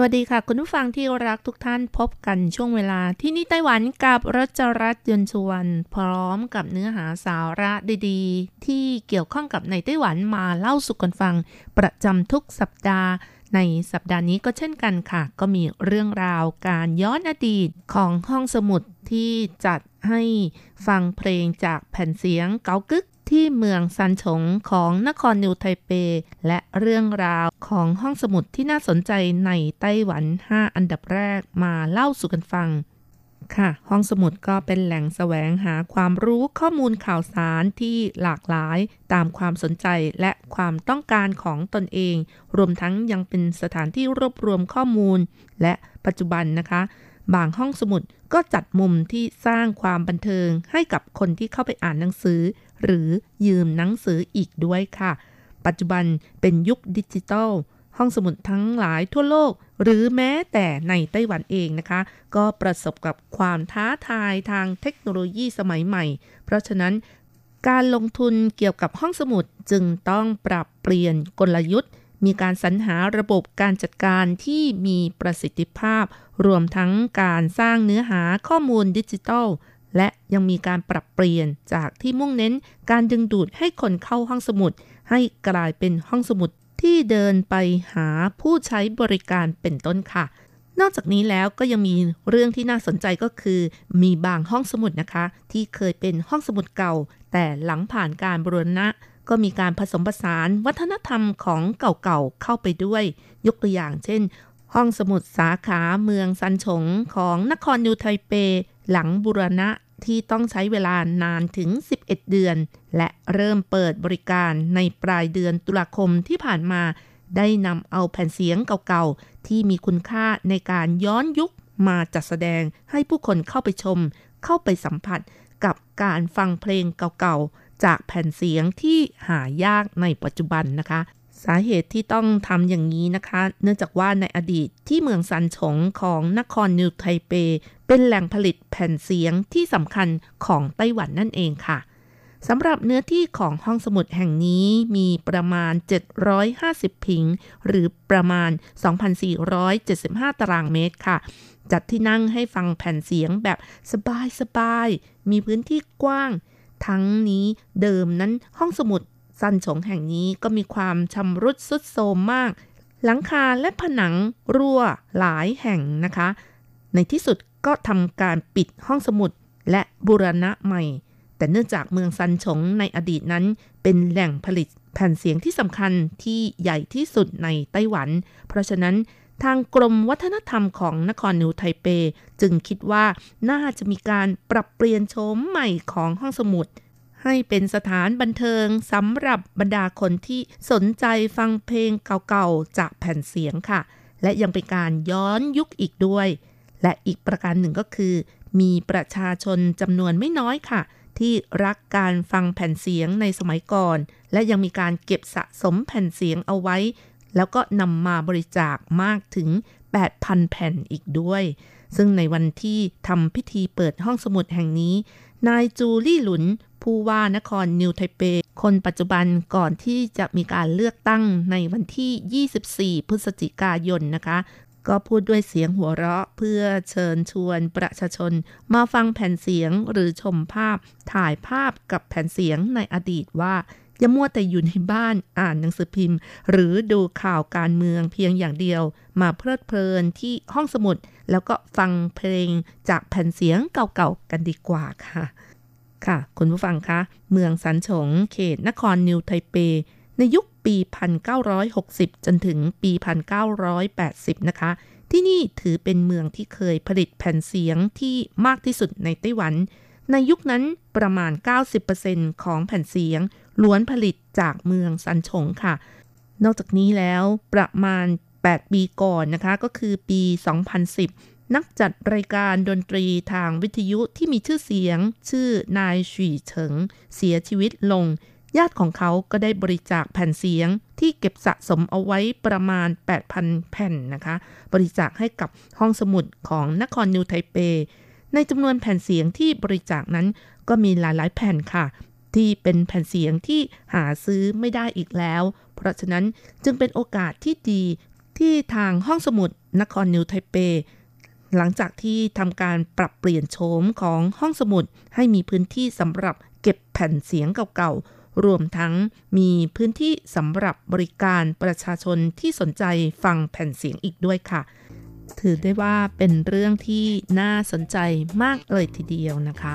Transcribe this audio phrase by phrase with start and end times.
[0.00, 5.64] วัสดีค่ะ คุณผู้ฟังที่รักทุกท่านพบกันช่วงเวลาที่นี่ไต้หวันกับรัชรัตน์ยนต์ชวน
[5.94, 7.72] พร้อมกับเนื้อหาสาระ
[8.08, 11.34] ดีๆ ที่เกี่ยวข้องกับในไต้หวันมาเล่าสู่กันฟัง
[11.78, 13.10] ประจำทุกสัปดาห์
[13.54, 13.58] ใน
[13.92, 19.32] สัปดาห์นี้ก็เช่นกันค่ะ ก็มีเรื่องราวการย้อนอดีตของห้องสมุดที่
[19.66, 20.22] จัดให้
[20.86, 25.90] ฟังเพลงจากแผ่นเสียงเกากึก ที่เมืองซันฉงของนครนิวไทเป
[26.46, 29.12] และเรื่องราวของห้องสมุดที่น่าสนใจ
[29.46, 29.50] ใน
[29.80, 32.68] ไต้หวัน 5 อันดับแรกมาเล่าสู่กันฟัง
[33.56, 38.78] ค่ะ ห้องสมุดก็เป็นแหล่งแสวงหาความรู้ข้อมูลข่าวสารที่หลากหลาย
[39.12, 39.86] ตามความสนใจ
[40.20, 42.16] และความต้องการของตนเอง
[42.56, 45.18] รวมทั้งยังเป็นสถานที่รวบรวมข้อมูล
[45.62, 45.74] และ
[46.06, 46.82] ปัจจุบันนะคะ
[47.34, 52.40] บางห้องสมุดก็จัดมุมที่สร้างความบันเทิงให้กับคนที่เข้าไปอ่านหนังสือ
[52.84, 53.08] หรือ
[53.46, 55.12] ยืมหนังสืออีกด้วยค่ะ
[55.66, 56.04] ปัจจุบัน
[56.40, 57.50] เป็นยุคดิจิทัล
[57.96, 62.00] ห้องสมุดทั้งหลายทั่วโลก หรือแม้แต่ในไต้หวันเองนะคะ
[62.36, 66.04] ก็ประสบกับความท้าทายทางเทคโนโลยีสมัยใหม่
[66.44, 66.94] เพราะฉะนั้น
[67.68, 71.90] การลงทุนเกี่ยวกับห้องสมุดจึงต้องปรับเปลี่ยนกลยุทธ์
[72.24, 76.04] มีการสรรหาระบบการจัดการที่มีประสิทธิภาพ
[76.46, 76.92] รวมทั้ง
[77.22, 79.46] การสร้างเนื้อหาข้อมูลดิจิทัล
[79.96, 82.54] และยังมีการปรับเปลี่ยนจากที่มุ่งเน้น
[82.90, 84.72] การดึงดูดให้คนเข้าห้องสมุด
[85.10, 86.50] ให้กลายเป็นห้องสมุด
[86.82, 87.54] ที่เดินไป
[87.94, 88.08] หา
[88.40, 90.24] ผู้ใช้บริการเป็นต้นค่ะ
[90.80, 91.94] นอกจากนี้แล้วก็ยังมี
[92.30, 93.60] เรื่องที่น่าสนใจก็คือ
[94.02, 96.94] มีบางห้องสมุดนะคะ ที่เคยเป็นห้องสมุดเก่า
[97.32, 98.86] แต่หลังผ่านการบรณะ
[99.28, 103.02] ก็มีการผสมผสานวัฒนธรรมของเก่าๆเข้าไปด้วย
[103.46, 104.22] ยกตัวอย่างเช่น
[104.74, 106.84] ห้องสมุดสาขาเมืองซันฉง
[107.14, 108.32] ของนครนิวไทเป
[108.90, 109.68] หลังบุรณะ
[110.04, 111.70] ที่ต้องใช้เวลานานถึง
[112.00, 112.56] 11 เดือน
[112.96, 116.82] และเริ่มเปิดบริการในปลายเดือนตุลาคมที่ผ่านมา
[117.36, 118.58] ได้นำเอาแผ่นเสียง
[118.88, 121.50] เก่าๆ ที่มีคุณค่าในการย้อนยุค
[121.88, 123.98] มาจัดแสดงให้ผู้คนเข้าไปชม
[124.44, 125.20] เข้าไปสัมผัส
[125.64, 126.84] กับการฟังเพลง
[127.20, 128.98] เก่าๆ จากแผ่นเสียงที่
[129.28, 131.00] หายากในปัจจุบันนะคะ
[131.44, 137.32] สาเหตุที่ต้องทำอย่างนี้นะคะ เนื่องจากว่าในอดีตที่เมืองซันฉงของนครนิวไทเป
[137.92, 140.08] เป็นแหล่งผลิตแผ่นเสียงที่สำคัญ
[140.46, 141.78] ของไต้หวันนั่นเองค่ะ
[142.48, 145.74] สำหรับเนื้อที่ของห้องสมุดแห่งนี้มีประมาณ
[146.40, 147.24] 750 พิง
[147.66, 148.50] หรือประมาณ
[149.64, 151.16] 2,475 ตารางเมตรค่ะ
[151.72, 153.58] จัดที่นั่งให้ฟังแผ่นเสียงแบบ
[154.40, 156.30] สบายๆ มีพื้นที่กว้าง
[156.86, 157.46] ทั้งนี้
[157.82, 159.02] เดิมนั้นห้องสมุด
[159.40, 162.50] ซันฉงแห่งนี้ก็มีความชำรุดสุดโทรมมาก
[163.04, 164.14] หลังคาและผนัง
[164.56, 164.80] รั่ว
[165.18, 166.28] หลายแห่งนะคะ
[166.96, 169.30] ในที่สุด ก็ทำการปิดห้องสมุด
[169.70, 170.82] และบูรณะใหม่
[171.36, 173.44] แต่เนื่องจากเมืองซันฉงในอดีตนั้น
[173.82, 178.08] เป็นแหล่งผลิตแผ่นเสียงที่สำคัญที่ใหญ่ที่สุดในไต้หวัน
[178.48, 178.96] เพราะฉะนั้น
[179.42, 181.86] ทางกรมวัฒนธรรมของนครนิวไทเป
[182.40, 183.04] จึงคิดว่า
[183.50, 186.66] น่าจะมีการปรับเปลี่ยนโฉมใหม่ของห้องสมุด
[187.22, 191.04] ให้เป็นสถานบันเทิงสำหรับบรรดาคนที่สนใจ
[191.36, 191.90] ฟังเพลง
[192.28, 193.80] เก่าๆ จากแผ่นเสียงค่ะ
[194.22, 196.28] และยังเป็นการย้อนยุคอีกด้วย
[196.82, 198.14] และอีกประการหนึ่งก็คือ
[198.60, 200.82] มีประชาชนจำนวนไม่น้อยค่ะ
[201.18, 201.32] ที่
[201.64, 203.98] รักการฟังแผ่นเสียงในสมัยก่อน
[204.32, 206.76] และยังมีการเก็บสะสมแผ่นเสียงเอาไว้
[207.36, 209.48] แล้วก็นำมาบริจาคมากถึง
[210.00, 211.42] 8,000 แผ่นอีกด้วย
[211.96, 214.94] ซึ่งในวันที่ทำพิธีเปิดห้องสมุดแห่งนี้
[215.48, 216.44] นายจูลี่หลุน
[216.82, 218.22] ผู้ว่านครนิวไทเป
[218.62, 224.38] คนปัจจุบันก่อนที่จะมีการเลือกตั้งในวันที่ 24 พฤศจิกายนนะคะ
[224.88, 226.60] ก็พูดด้วยเสียงหัวเราะเพื่อ
[226.90, 228.32] เชิญชวนประชาชน
[228.74, 230.76] มาฟังแผ่นเสียงหรือชมภาพ
[231.12, 233.56] ถ่ายภาพกับแผ่นเสียงในอดีตว่า
[233.98, 236.18] อย่ามัวแต่อยู่ในบ้านอ่านหนังสือพิมพ์
[236.50, 238.82] หรือดูข่าวการเมืองเพียงอย่างเดียว
[239.20, 240.96] มาเพลิดเพลินที่ห้องสมุด
[241.30, 242.48] แล้วก็ฟังเพลง
[242.88, 245.24] จากแผ่นเสียงเก่าๆกันดีกว่าค่ะ
[246.06, 247.00] ค่ะ คุณผู้ฟังคะ
[247.32, 249.56] เมืองสันฉง เขตนครนิวไทเป
[250.20, 250.76] ในยุคปี
[251.50, 252.92] 1960 จนถึงปี
[253.70, 254.70] 1980 นะคะ
[255.10, 259.54] ที่นี่ถือเป็นเมืองที่เคยผลิตแผ่นเสียงที่มากที่สุดในไต้หวัน
[260.12, 260.62] ในยุคนั้น
[260.96, 261.32] ประมาณ
[261.88, 263.20] 90%ของแผ่นเสียง
[263.62, 265.74] ล้วนผลิตจากเมืองซันฉงค่ะ
[266.44, 267.24] นอกจากนี้แล้ว
[267.54, 268.06] ประมาณ
[268.40, 270.22] 8 ปีก่อนนะคะ ก็คือปี
[270.88, 274.98] 2010นักจัดรายการดนตรีทางวิทยุที่มีชื่อเสียง
[275.30, 276.74] ชื่อนายฉีเฉิง
[277.16, 278.04] เสียชีวิตลง
[278.56, 280.68] ญาติของเขาก็ได้บริจาคแผ่นเสียง
[281.00, 282.88] ที่เก็บสะสมเอาไว้ประมาณ
[283.30, 284.34] 8,000 แผ่นนะคะ
[284.72, 285.48] บริจาคให้กับ
[285.78, 287.56] ห้องสมุดของนครนิวไทเป
[288.34, 290.26] ในจำนวนแผ่นเสียงที่บริจาคนั้น
[290.68, 291.86] ก็มีหลายๆ แผ่นค่ะ
[292.34, 293.60] ที่เป็นแผ่นเสียงที่
[293.94, 295.42] หาซื้อไม่ได้อีกแล้ว
[295.76, 296.24] เพราะฉะนั้น
[296.64, 297.82] จึงเป็นโอกาสที่ดี
[298.38, 299.50] ที่ทางห้องสมุด
[299.80, 300.56] นครนิวไทเป
[301.56, 308.94] หลังจากที่ทำการปรับเปลี่ยนโฉมของห้องสมุดให้มีพื้นที่สำหรับเก็บแผ่นเสียงเก่าๆ รวมทั้ง
[309.38, 312.84] มีพื้นที่สำหรับบริการประชาชนที่สนใจ
[313.24, 314.62] ฟังแผ่นเสียงอีกด้วยค่ะ
[315.40, 317.06] ถือได้ว่าเป็นเรื่องที่
[317.40, 317.96] น่าสนใจ
[318.42, 319.74] มากเลยทีเดียวนะคะ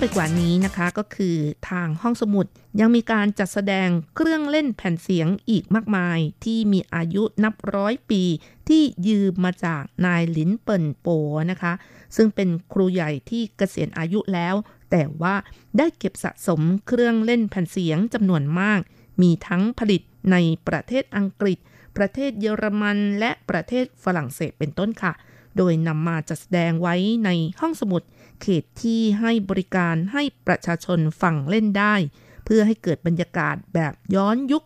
[0.00, 1.36] ไปกว่านี้นะคะก็คือ
[1.70, 2.46] ทางห้องสมุด
[2.80, 8.22] ยังมีการจัดแสดงเครื่องเล่นแผ่นเสียงอีกมากมาย ที่มีอายุนับร้อยปี
[8.68, 11.06] ที่ยืมมาจากนายหลินเปิ่นโป
[11.50, 11.72] นะคะ
[12.16, 14.54] ซึ่งเป็นครูใหญ่ที่เกษียณอายุแล้ว
[14.90, 15.34] แต่ว่า
[15.78, 18.80] ได้เก็บสะสมเครื่องเล่นแผ่นเสียงจำนวนมาก
[19.22, 20.02] มีทั้งผลิต
[20.32, 20.36] ใน
[20.68, 21.58] ประเทศอังกฤษ
[21.96, 25.12] ประเทศเยอรมันและประเทศฝรั่งเศสเป็นต้นค่ะ
[25.56, 27.30] โดยนำมาจัดแสดงไว้ใน
[27.60, 28.02] ห้องสมุด
[28.42, 31.94] เขตที่ให้บริการให้ประชาชนฟังเล่นได้
[32.44, 34.62] เพื่อให้เกิดบรรยากาศแบบย้อนยุค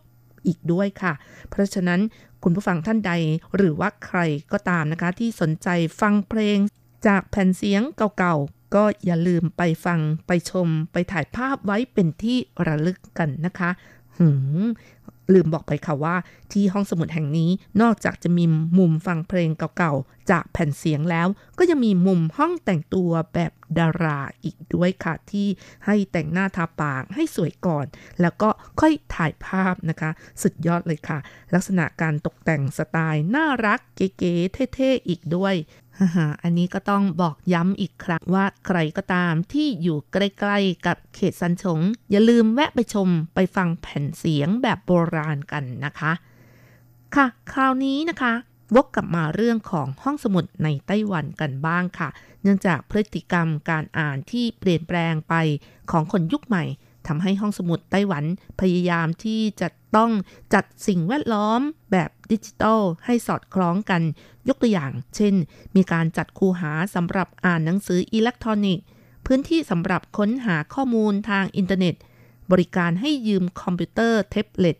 [0.47, 1.13] อีกด้วยค่ะ
[1.49, 2.01] เพราะฉะนั้น
[2.43, 3.13] คุณผู้ฟังท่านใด
[3.55, 4.19] หรือว่าใคร
[4.51, 5.67] ก็ตามนะคะ ที่สนใจ
[6.01, 6.57] ฟังเพลง
[7.07, 7.81] จากแผ่นเสียง
[8.17, 12.37] เก่าๆ ก็อย่าลืมไปฟังไปชมไปถ่ายภาพไว้เป็นที่
[12.67, 13.69] ระลึกกันนะคะ
[14.17, 14.27] หื
[14.63, 14.65] ม
[15.33, 16.15] ลืมบอกไปค่ะว่า
[16.51, 17.49] ที่ห้องสมุดแห่งนี้
[17.81, 18.45] นอกจากจะมี
[18.77, 21.27] มุมฟังเพลงเก่าๆ จากแผ่นเสียงแล้ว
[21.57, 25.47] ก็ยังมีมุมห้องแต่งตัวแบบดาราอีกด้วยค่ะที่
[25.85, 27.85] ให้แต่งหน้าทาปากให้สวยก่อน
[28.21, 28.49] แล้วก็
[28.79, 30.09] ค่อยถ่ายภาพนะคะ
[30.41, 31.19] สุดยอดเลยค่ะ
[31.53, 35.55] ลักษณะการตกแต่งสไตล์น่ารักเก๋ๆเท่ๆอีกด้วย
[36.43, 41.79] อันนี้ก็ต้องบอกย้ำอีกครั้งว่าใครก็ตามที่อยู่ใกล้ๆกับเขตซันชง
[42.11, 46.11] อย่าลืมแวะไปชมไปฟังแผ่นเสียงแบบโบราณกันนะคะ
[47.15, 48.33] ค่ะ คราวนี้นะคะ
[48.75, 52.09] วกกลับมาเรื่องของห้องสมุดในไต้หวันกันบ้างค่ะ
[52.41, 55.33] เนื่องจากพฤติกรรมการอ่านที่เปลี่ยนแปลงไป
[55.91, 56.63] ของคนยุคใหม่
[57.07, 58.25] ทำให้ห้องสมุดไต้หวัน
[58.59, 60.11] พยายามที่จะต้อง
[60.53, 61.61] จัดสิ่งแวดล้อม
[61.91, 64.01] แบบดิจิทัลให้สอดคล้องกัน
[64.47, 65.35] ยกตัวอย่าง เช่น
[65.75, 68.85] มีการจัดคูหาสำหรับอ่านหนังสืออิเล็กทรอนิกส์
[69.25, 71.95] พื้นที่สำหรับค้นหาข้อมูลทางอินเทอร์เน็ต
[72.51, 74.77] บริการให้ยืมคอมพิวเตอร์แท็บเล็ต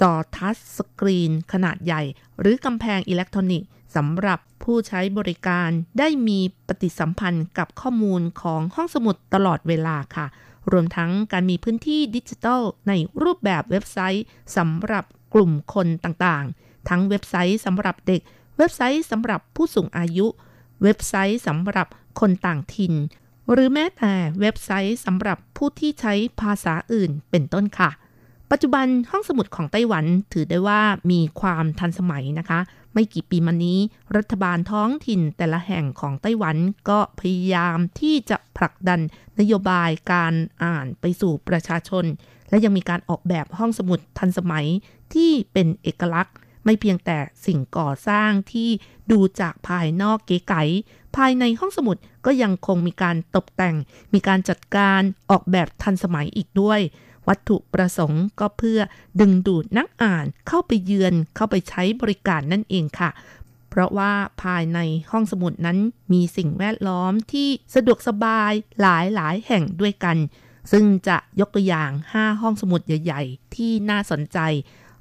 [0.00, 2.02] จอทัชสกรีน ขนาดใหญ่
[2.40, 10.26] หรือกำแพงอิเล็กทรอนิกส์สำหรับผู้ใช้บริการได้มีปฏิสัมพันธ์กับข้อมูลของห้องสมุดตลอดเวลาค่ะ
[10.72, 12.92] รวมทั้งการมีพื้นที่ดิจิทัลใน
[13.22, 14.24] รูปแบบเว็บไซต์
[14.56, 15.04] สำหรับ
[15.34, 18.20] กลุ่มคนต่างๆ ทั้งเว็บไซต์สำหรับเด็ก
[18.58, 20.26] เว็บไซต์สำหรับผู้สูงอายุ
[20.82, 21.86] เว็บไซต์สำหรับ
[22.20, 22.94] คนต่างถิ่น
[23.52, 27.90] หรือแม้แต่เว็บไซต์สำหรับผู้ที่ใช้ภาษาอื่นเป็นต้นค่ะ
[28.50, 30.80] ปัจจุบันห้องสมุดของไต้หวันถือได้ว่า
[31.10, 32.60] มีความทันสมัยนะคะ
[32.98, 33.78] ไม่กี่ปีมานี้
[34.16, 36.56] รัฐบาลท้องถิ่นแต่ละแห่งของไต้หวัน
[36.88, 39.00] ก็พยายามที่จะผลักดัน
[39.40, 40.34] นโยบายการ
[40.64, 42.04] อ่านไปสู่ประชาชน
[42.48, 44.66] และยังมีการออกแบบห้องสมุดทันสมัย
[45.14, 46.34] ที่เป็นเอกลักษณ์
[46.64, 48.70] ไม่เพียงแต่สิ่งก่อสร้างที่
[49.10, 50.62] ดูจากภายนอกเก๋ไก๋
[51.16, 53.76] ภายในห้องสมุดก็ยังคงมีการตกแต่ง
[54.14, 55.00] มีการจัดการ
[55.30, 56.80] ออกแบบทันสมัยอีกด้วย
[57.28, 58.80] วัตถุประสงค์ก็เพื่อ
[59.20, 63.10] ดึงดูดนักอ่านเข้าไปเยือนเข้าไปใช้บริการนั่นเองค่ะ
[63.70, 64.78] เพราะว่าภายใน
[65.10, 65.78] ห้องสมุดนั้น
[66.12, 70.16] มีสิ่งแวดล้อมที่สะดวกสบายหลายหลายแห่งด้วยกัน
[70.72, 74.38] ซึ่งจะยกตัวอย่าง 5 ห้องสมุดใหญ่ ๆ ที่น่าสนใจ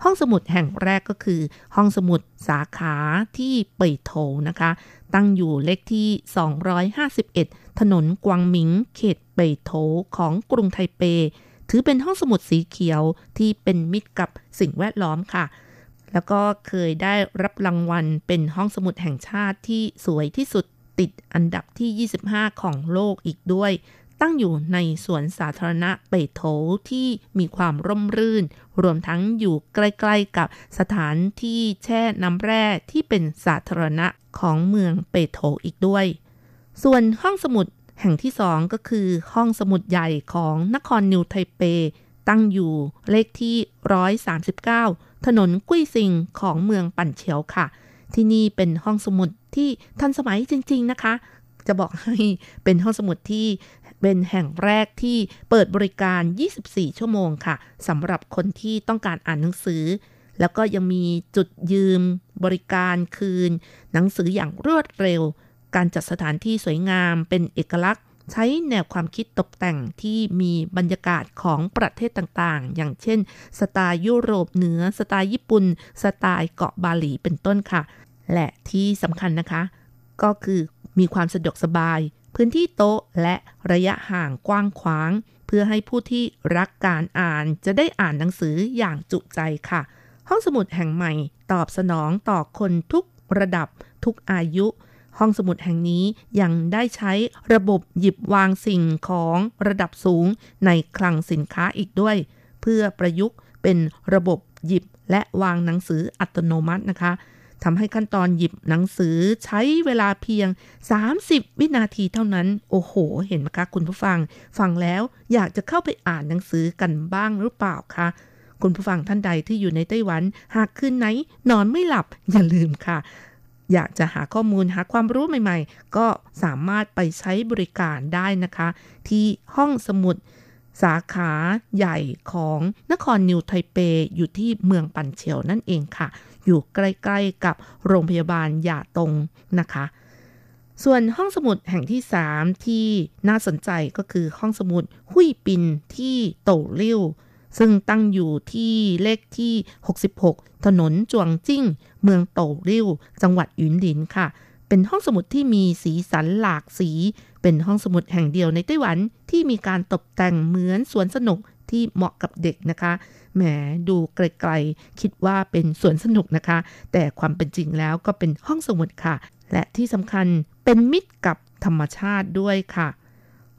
[0.03, 1.41] ห้องสมุดแห่งแรกก็คือ
[1.75, 2.95] ห้องสมุดสาขา
[3.37, 4.13] ที่เป่ยโถ
[4.47, 4.71] นะคะ
[5.13, 6.09] ตั้งอยู่เลขที่
[7.33, 9.71] 251 ถนนกวางหมิง เขตเป่ยโถ
[10.17, 11.01] ของกรุงไทเป
[11.69, 13.01] ถือเป็นห้องสมุดสีเขียว
[13.37, 14.29] ที่เป็นมิตรกับ
[14.59, 15.45] สิ่งแวดล้อมค่ะ
[16.13, 20.65] แล้วก็เคยได้รับรางวัลเป็นห้องสมุดแห่งชาติที่สวยที่สุด
[20.99, 23.71] ติดอันดับที่ 25 ของโลกอีกด้วย
[24.21, 26.41] ตั้งอยู่ในสวนสาธารณะเปโถ
[26.89, 27.07] ที่
[27.39, 28.43] มีความร่มรื่น
[28.81, 30.47] รวมทั้งอยู่ใกล้ๆกับ
[30.79, 34.07] สถานที่แช่น้ำแร่ที่เป็นสาธารณะ
[34.39, 36.05] ของเมืองเปโถอีกด้วย
[36.83, 37.65] ส่วนห้องสมุด
[37.99, 41.61] แห่งที่สองก็คือห้องสมุดใหญ่ของนครนิวไทเป
[42.29, 42.73] ตั้งอยู่
[43.11, 43.57] เลขที่
[44.21, 47.65] 139 ถนนกุ้ยซิงของเมืองปั่นเฉียวค่ะ
[48.13, 51.13] ที่นี่เป็นห้องสมุดที่ทันสมัยจริง ๆนะคะ
[51.67, 52.15] จะบอกให้
[52.63, 53.47] เป็นห้องสมุดที่
[54.01, 55.17] เป็นแห่งแรกที่
[55.49, 56.21] เปิดบริการ
[56.59, 57.55] 24 ชั่วโมงค่ะ
[57.87, 59.83] สำหรับคนที่ต้องการอ่านหนังสือ
[60.39, 61.03] แล้วก็ยังมี
[61.35, 62.01] จุดยืม
[62.43, 63.51] บริการคืน
[63.93, 65.21] หนังสืออย่างรวดเร็ว
[65.75, 73.19] การจัดสถานที่สวยงามเป็นเอกลักษณ์ ใช้แนวความคิดตกแต่งที่มีบรรยากาศของประเทศต่างๆ อย่างเช่น
[73.59, 75.65] สไตล์ยุโรปเหนือ สไตล์ญี่ปุ่น
[76.03, 77.81] สไตล์เกาะบาหลีเป็นต้นค่ะ
[78.33, 79.61] และที่สำคัญนะคะ
[80.23, 80.61] ก็คือ
[80.99, 81.99] มีความสะดวกสบาย
[82.35, 83.35] พื้นที่โต๊ะและ
[83.71, 85.11] ระยะห่างกว้างขวาง
[85.47, 86.23] เพื่อให้ผู้ที่
[86.57, 89.39] รักการอ่านจะได้อ่านหนังสืออย่างจุใจ
[89.69, 89.81] ค่ะ
[90.27, 91.13] ห้องสมุดแห่งใหม่
[91.51, 93.05] ตอบสนองต่อคนทุก
[93.39, 93.67] ระดับ
[94.05, 94.67] ทุกอายุ
[95.19, 96.03] ห้องสมุดแห่งนี้
[96.41, 97.13] ยังได้ใช้
[97.53, 100.25] ระบบหยิบวางสิ่งของระดับสูง
[100.65, 102.15] ในคลังสินค้าอีกด้วย
[102.61, 103.77] เพื่อประยุกต์เป็น
[104.13, 107.11] ระบบหยิบและวางหนังสืออัตโนมัตินะคะ
[107.63, 110.47] ทำให้ขั้นตอนหยิบหนังสือใช้เวลาเพียง
[111.03, 112.93] 30 วินาทีเท่านั้น โอ้โห
[113.27, 114.17] เห็นไหมคะคุณผู้ฟัง
[114.57, 115.01] ฟังแล้ว
[115.33, 118.07] อยากจะเข้าไปอ่านหนังสือกันบ้างหรือเปล่าคะ
[118.61, 120.23] คุณผู้ฟังท่านใดที่อยู่ในไต้หวัน
[120.55, 121.07] หากคืนไหน
[121.49, 122.97] นอนไม่หลับอย่าลืมค่ะ
[123.73, 126.07] อยากจะหาข้อมูลหาความรู้ใหม่ๆ ก็
[126.43, 128.67] สามารถไปใช้บริการได้นะคะ
[129.09, 130.15] ที่ห้องสมุด
[130.83, 131.31] สาขา
[131.77, 131.97] ใหญ่
[132.31, 132.59] ของ
[132.91, 133.77] นครนิวไทเป
[134.15, 136.07] อยู่ที่เมืองปันเฉียวนั่นเองค่ะ
[136.45, 136.79] อยู่ใก
[137.09, 137.55] ล้ๆกับ
[137.87, 139.11] โรงพยาบาลหยาตง
[139.59, 139.85] นะคะ
[140.83, 142.87] ส่วนห้องสมุดแห่งที่ 3 ที่
[143.27, 145.63] น่าสนใจก็คือห้องสมุดหุยปิน
[145.95, 147.01] ที่โตเลิ่ว
[147.57, 149.53] ซึ่งตั้งอยู่ที่เลขที่
[150.09, 151.63] 66 ถนนจวงจิ้ง
[152.03, 152.87] เมืองโตริ่ว
[153.21, 154.27] จังหวัดหยุนหลินค่ะ
[154.67, 156.91] เป็นห้องสมุดที่มีสีสันหลากสี
[157.41, 158.97] เป็นห้องสมุดแห่งเดียวในไต้หวัน
[159.29, 162.93] ที่มีการตกแต่งเหมือนสวนสนุกที่เหมาะกับเด็กนะคะ
[163.35, 163.41] แหม
[163.87, 166.57] ดูไกลๆ คิดว่าเป็นสวนสนุกนะคะ
[166.93, 169.15] แต่ความเป็นจริงแล้วก็เป็นห้องสมุดค่ะ
[169.51, 170.25] และที่สำคัญ
[170.65, 172.87] เป็นมิตรกับธรรมชาติด้วยค่ะ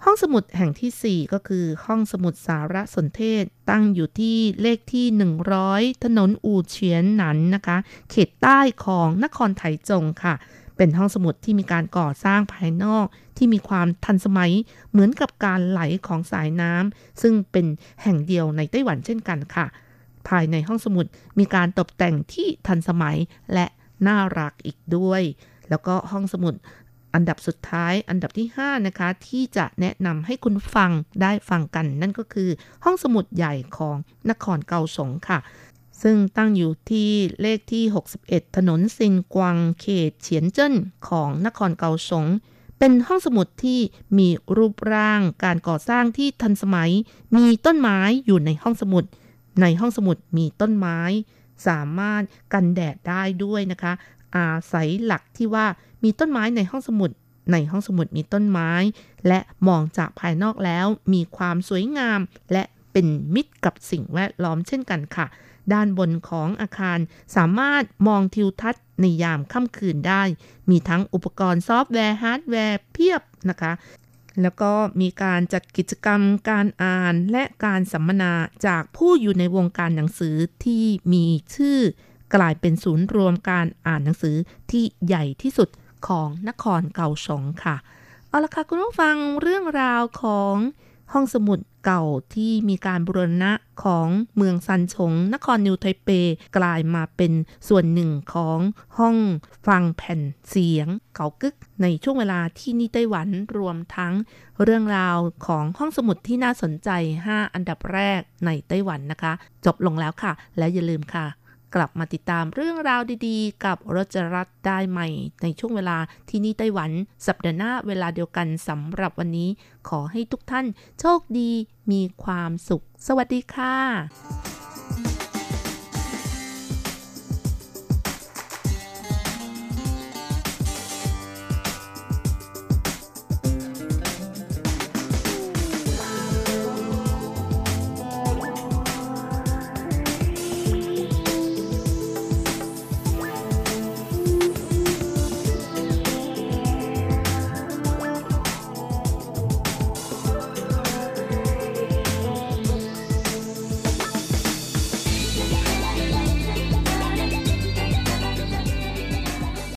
[0.04, 5.06] ห้องสมุดแห่งที่ 4 ก็คือห้องสมุดสารสนเทศ ตั้งอยู่ที่เลขที่
[5.54, 7.76] 100 ถนนอู่เฉียนหนันนะคะ
[8.10, 10.34] เขตใต้ของนครไถจงค่ะ
[10.76, 14.52] เป็นห้องสมุดที่มีการก่อสร้างภายนอก ที่มีความทันสมัย
[14.90, 17.66] เหมือนกับการไหลของสายน้ำซึ่งเป็น
[18.02, 19.66] แห่งเดียวในไต้หวันเช่นกันค่ะ
[20.28, 21.06] ภายในห้องสมุด
[21.38, 23.16] มีการตกแต่งที่ทันสมัย
[23.54, 23.66] และ
[24.06, 25.22] น่ารักอีกด้วย
[25.68, 26.54] แล้วก็ห้องสมุด
[27.16, 30.90] อันดับสุดท้ายอันดับที่ 5 นะคะ ที่จะแนะนำให้คุณฟัง
[31.22, 32.48] ได้ฟังกัน นั่นก็คือ
[32.84, 33.96] ห้องสมุดใหญ่ของ
[34.30, 35.38] นครเกาสงค่ะ
[36.02, 37.84] ซึ่งตั้งอยู่ที่เลขที่
[38.20, 40.74] 61 ถนนซินกวางเขตเฉียนเจิ้น
[41.08, 42.26] ของนครเกาสง
[42.78, 43.80] เป็นห้องสมุดที่
[44.18, 46.90] มีรูปร่างการก่อสร้างที่ทันสมัย
[47.36, 49.04] มีต้นไม้อยู่ในห้องสมุด
[49.62, 51.00] ในห้องสมุดมีต้นไม้
[51.66, 53.92] สามารถกันแดดได้ด้วยนะคะ
[54.36, 55.66] อาศัยหลักที่ว่า
[56.04, 57.10] มีต้นไม้ในห้องสมุด
[57.52, 58.70] ในห้องสมุดมีต้นไม้
[59.28, 62.20] และมองจากภายนอกแล้ว มีความสวยงาม
[62.52, 62.62] และ
[62.92, 65.26] เป็นมิตรกับสิ่งแวดล้อมเช่นกันค่ะ
[65.72, 66.98] ด้านบนของอาคาร
[67.36, 70.22] สามารถมองทิวทัศน์ในยามค่ำคืนได้
[70.70, 73.72] มีทั้งอุปกรณ์ซอฟต์แวร์ฮาร์ดแวร์เพียบนะคะ
[74.42, 78.32] แล้วก็มีการจัดกิจกรรมการอ่านและการสัมมนา
[78.66, 81.78] จากผู้อยู่ในวงการหนังสือที่มีชื่อ
[82.34, 84.36] กลายเป็นศูนย์รวมการอ่านหนังสือ
[84.70, 85.68] ที่ใหญ่ที่สุด
[86.08, 87.76] ของนครเก่าสงค่ะ
[88.28, 90.56] เอาละค่ะคุณผู้ฟังเรื่องราวของ
[91.12, 92.04] ห้องสมุดเก่า
[92.34, 93.52] ที่มีการบูรณะ
[93.84, 96.08] ของเมืองซันชง นครนิวไทเป
[96.56, 97.32] กลายมาเป็น
[97.68, 98.58] ส่วนหนึ่งของ
[98.98, 99.16] ห้อง
[99.66, 103.28] ฟังแผ่นเสียง เก่ากึกในช่วงเวลาที่นี่ไต้หวัน
[103.58, 104.14] รวมทั้ง
[104.62, 106.90] เรื่องราวของห้องสมุดที่น่าสนใจ
[107.26, 109.32] 5 อันดับแรกในไต้หวันนะคะ
[109.64, 111.26] จบลงแล้วค่ะ และอย่าลืมค่ะ
[111.74, 115.08] กลับมาติดตามเรื่องราวดีๆ กับรจรัสได้ใหม่
[115.42, 116.90] ในช่วงเวลาที่นี่ไต้หวัน
[117.26, 119.48] สัปดาห์หน้าเวลาเดียวกันสำหรับวันนี้
[119.88, 120.66] ขอให้ทุกท่าน
[121.00, 121.50] โชคดี
[121.90, 124.65] มีความสุข สวัสดีค่ะ